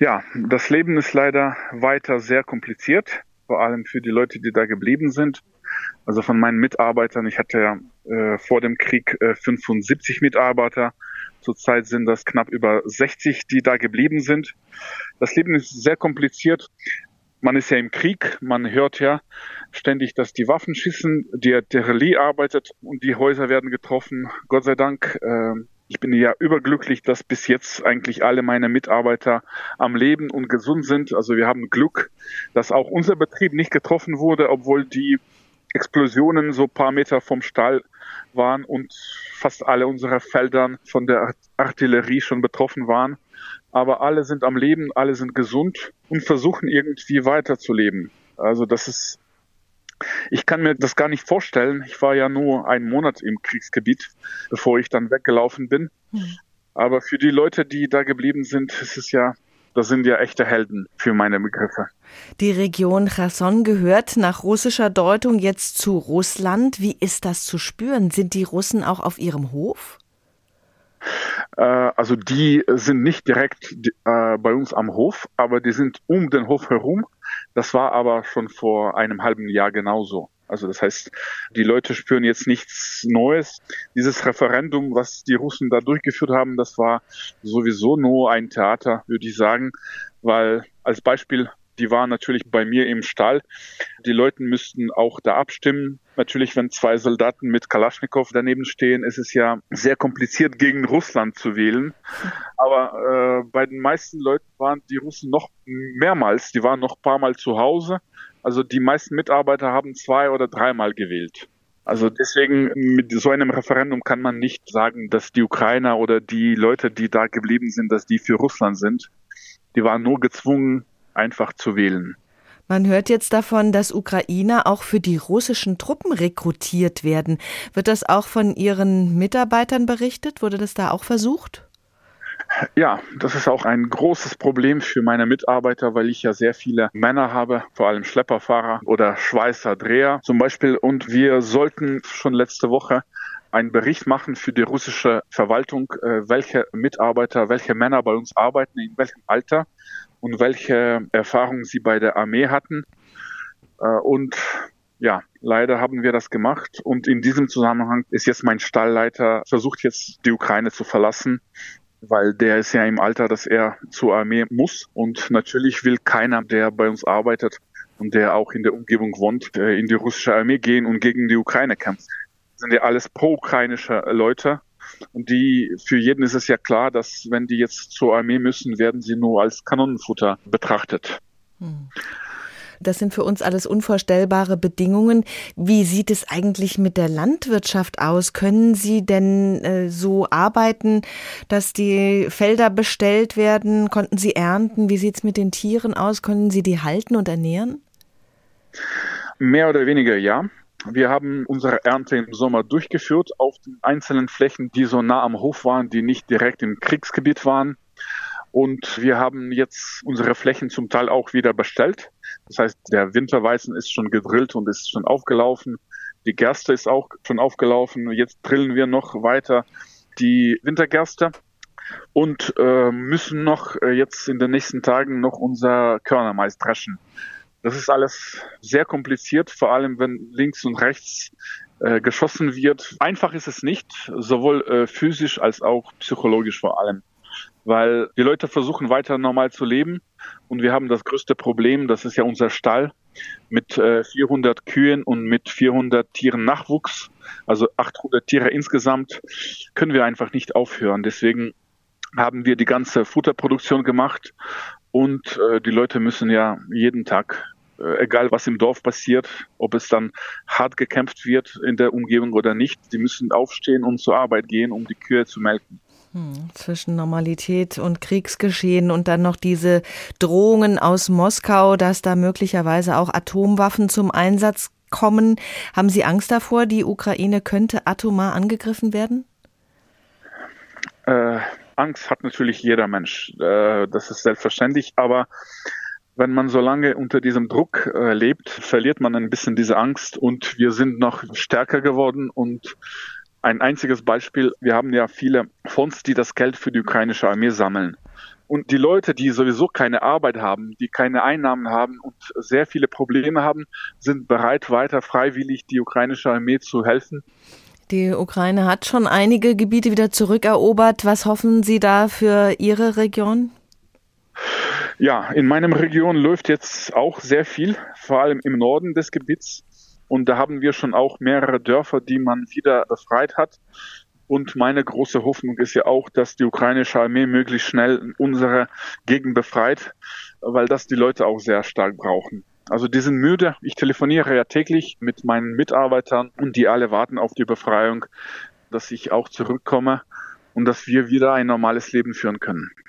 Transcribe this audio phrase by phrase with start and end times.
[0.00, 4.64] Ja, das Leben ist leider weiter sehr kompliziert, vor allem für die Leute, die da
[4.64, 5.42] geblieben sind.
[6.06, 7.78] Also von meinen Mitarbeitern, ich hatte ja
[8.10, 10.94] äh, vor dem Krieg äh, 75 Mitarbeiter.
[11.42, 14.54] Zurzeit sind das knapp über 60, die da geblieben sind.
[15.18, 16.68] Das Leben ist sehr kompliziert.
[17.42, 19.20] Man ist ja im Krieg, man hört ja
[19.70, 24.30] ständig, dass die Waffen schießen, die Artillerie arbeitet und die Häuser werden getroffen.
[24.48, 25.54] Gott sei Dank, äh,
[25.90, 29.42] ich bin ja überglücklich, dass bis jetzt eigentlich alle meine Mitarbeiter
[29.76, 31.12] am Leben und gesund sind.
[31.12, 32.12] Also wir haben Glück,
[32.54, 35.18] dass auch unser Betrieb nicht getroffen wurde, obwohl die
[35.74, 37.82] Explosionen so paar Meter vom Stall
[38.34, 38.94] waren und
[39.32, 43.16] fast alle unsere Feldern von der Artillerie schon betroffen waren.
[43.72, 48.12] Aber alle sind am Leben, alle sind gesund und versuchen irgendwie weiterzuleben.
[48.36, 49.18] Also das ist,
[50.30, 51.84] ich kann mir das gar nicht vorstellen.
[51.86, 54.08] Ich war ja nur einen Monat im Kriegsgebiet,
[54.50, 55.90] bevor ich dann weggelaufen bin.
[56.12, 56.38] Mhm.
[56.74, 59.34] Aber für die Leute, die da geblieben sind, ist es ja
[59.74, 61.86] das sind ja echte Helden für meine Begriffe.
[62.40, 66.80] Die Region Cherson gehört nach russischer Deutung jetzt zu Russland.
[66.80, 68.10] Wie ist das zu spüren?
[68.10, 69.98] Sind die Russen auch auf ihrem Hof?
[71.56, 73.72] Äh, also die sind nicht direkt
[74.04, 77.06] äh, bei uns am Hof, aber die sind um den Hof herum.
[77.54, 80.30] Das war aber schon vor einem halben Jahr genauso.
[80.50, 81.12] Also das heißt,
[81.54, 83.60] die Leute spüren jetzt nichts Neues.
[83.94, 87.02] Dieses Referendum, was die Russen da durchgeführt haben, das war
[87.42, 89.70] sowieso nur ein Theater, würde ich sagen,
[90.22, 93.42] weil als Beispiel die waren natürlich bei mir im Stall.
[94.06, 95.98] Die Leute müssten auch da abstimmen.
[96.16, 101.36] Natürlich, wenn zwei Soldaten mit Kalaschnikow daneben stehen, ist es ja sehr kompliziert, gegen Russland
[101.36, 101.94] zu wählen.
[102.56, 107.02] Aber äh, bei den meisten Leuten waren die Russen noch mehrmals, die waren noch ein
[107.02, 108.00] paar Mal zu Hause
[108.42, 111.48] also die meisten Mitarbeiter haben zwei oder dreimal gewählt.
[111.84, 116.54] Also deswegen mit so einem Referendum kann man nicht sagen, dass die Ukrainer oder die
[116.54, 119.10] Leute, die da geblieben sind, dass die für Russland sind.
[119.76, 120.84] Die waren nur gezwungen,
[121.20, 122.16] einfach zu wählen.
[122.66, 127.38] Man hört jetzt davon, dass Ukrainer auch für die russischen Truppen rekrutiert werden.
[127.74, 130.40] Wird das auch von Ihren Mitarbeitern berichtet?
[130.40, 131.66] Wurde das da auch versucht?
[132.74, 136.90] Ja, das ist auch ein großes Problem für meine Mitarbeiter, weil ich ja sehr viele
[136.92, 140.76] Männer habe, vor allem Schlepperfahrer oder Schweißer, Dreher zum Beispiel.
[140.76, 143.02] Und wir sollten schon letzte Woche
[143.50, 148.78] einen Bericht machen für die russische Verwaltung, äh, welche Mitarbeiter, welche Männer bei uns arbeiten,
[148.78, 149.66] in welchem Alter
[150.20, 152.84] und welche Erfahrungen sie bei der Armee hatten.
[153.80, 154.36] Äh, und
[154.98, 156.80] ja, leider haben wir das gemacht.
[156.84, 161.40] Und in diesem Zusammenhang ist jetzt mein Stallleiter versucht jetzt die Ukraine zu verlassen
[162.02, 164.88] weil der ist ja im Alter, dass er zur Armee muss.
[164.94, 167.58] Und natürlich will keiner, der bei uns arbeitet
[167.98, 171.28] und der auch in der Umgebung wohnt, äh, in die russische Armee gehen und gegen
[171.28, 172.06] die Ukraine kämpfen.
[172.52, 174.60] Das sind ja alles pro-ukrainische Leute.
[175.12, 178.78] Und die, für jeden ist es ja klar, dass wenn die jetzt zur Armee müssen,
[178.78, 181.20] werden sie nur als Kanonenfutter betrachtet.
[181.58, 181.88] Hm.
[182.82, 185.24] Das sind für uns alles unvorstellbare Bedingungen.
[185.54, 188.32] Wie sieht es eigentlich mit der Landwirtschaft aus?
[188.32, 191.02] Können Sie denn äh, so arbeiten,
[191.48, 193.90] dass die Felder bestellt werden?
[193.90, 194.88] Konnten Sie ernten?
[194.88, 196.22] Wie sieht es mit den Tieren aus?
[196.22, 197.82] Können Sie die halten und ernähren?
[199.38, 200.48] Mehr oder weniger ja.
[200.86, 205.38] Wir haben unsere Ernte im Sommer durchgeführt auf den einzelnen Flächen, die so nah am
[205.38, 207.76] Hof waren, die nicht direkt im Kriegsgebiet waren.
[208.52, 212.10] Und wir haben jetzt unsere Flächen zum Teil auch wieder bestellt.
[212.46, 215.76] Das heißt, der Winterweizen ist schon gedrillt und ist schon aufgelaufen.
[216.26, 218.10] Die Gerste ist auch schon aufgelaufen.
[218.10, 219.64] Jetzt drillen wir noch weiter
[220.18, 221.30] die Wintergerste
[222.12, 226.98] und äh, müssen noch äh, jetzt in den nächsten Tagen noch unser Körnermais dreschen.
[227.62, 231.30] Das ist alles sehr kompliziert, vor allem wenn links und rechts
[231.80, 232.96] äh, geschossen wird.
[233.00, 237.02] Einfach ist es nicht, sowohl äh, physisch als auch psychologisch vor allem
[237.64, 240.00] weil die Leute versuchen weiter normal zu leben
[240.48, 242.92] und wir haben das größte Problem, das ist ja unser Stall
[243.48, 247.10] mit äh, 400 Kühen und mit 400 Tieren Nachwuchs,
[247.46, 249.20] also 800 Tiere insgesamt,
[249.74, 251.02] können wir einfach nicht aufhören.
[251.02, 251.52] Deswegen
[252.16, 254.34] haben wir die ganze Futterproduktion gemacht
[254.90, 257.54] und äh, die Leute müssen ja jeden Tag
[257.98, 259.28] egal was im Dorf passiert,
[259.58, 260.12] ob es dann
[260.46, 264.72] hart gekämpft wird in der Umgebung oder nicht, die müssen aufstehen und zur Arbeit gehen,
[264.72, 265.80] um die Kühe zu melken.
[266.12, 269.82] Hm, zwischen Normalität und Kriegsgeschehen und dann noch diese
[270.18, 275.36] Drohungen aus Moskau, dass da möglicherweise auch Atomwaffen zum Einsatz kommen.
[275.74, 279.24] Haben Sie Angst davor, die Ukraine könnte atomar angegriffen werden?
[281.06, 281.38] Äh,
[281.76, 283.32] Angst hat natürlich jeder Mensch.
[283.40, 284.92] Äh, das ist selbstverständlich.
[284.96, 285.28] Aber
[286.16, 290.18] wenn man so lange unter diesem Druck äh, lebt, verliert man ein bisschen diese Angst
[290.18, 292.76] und wir sind noch stärker geworden und
[293.42, 297.48] Ein einziges Beispiel, wir haben ja viele Fonds, die das Geld für die ukrainische Armee
[297.48, 297.96] sammeln.
[298.46, 302.86] Und die Leute, die sowieso keine Arbeit haben, die keine Einnahmen haben und sehr viele
[302.86, 303.64] Probleme haben,
[303.98, 307.22] sind bereit, weiter freiwillig die ukrainische Armee zu helfen.
[307.90, 311.04] Die Ukraine hat schon einige Gebiete wieder zurückerobert.
[311.04, 313.50] Was hoffen Sie da für Ihre Region?
[315.02, 319.64] Ja, in meinem Region läuft jetzt auch sehr viel, vor allem im Norden des Gebiets.
[320.08, 323.60] Und da haben wir schon auch mehrere Dörfer, die man wieder befreit hat.
[324.26, 328.68] Und meine große Hoffnung ist ja auch, dass die ukrainische Armee möglichst schnell unsere
[329.06, 329.94] Gegend befreit,
[330.42, 332.44] weil das die Leute auch sehr stark brauchen.
[332.68, 333.56] Also die sind müde.
[333.62, 338.04] Ich telefoniere ja täglich mit meinen Mitarbeitern und die alle warten auf die Befreiung,
[338.70, 340.02] dass ich auch zurückkomme
[340.52, 342.70] und dass wir wieder ein normales Leben führen können.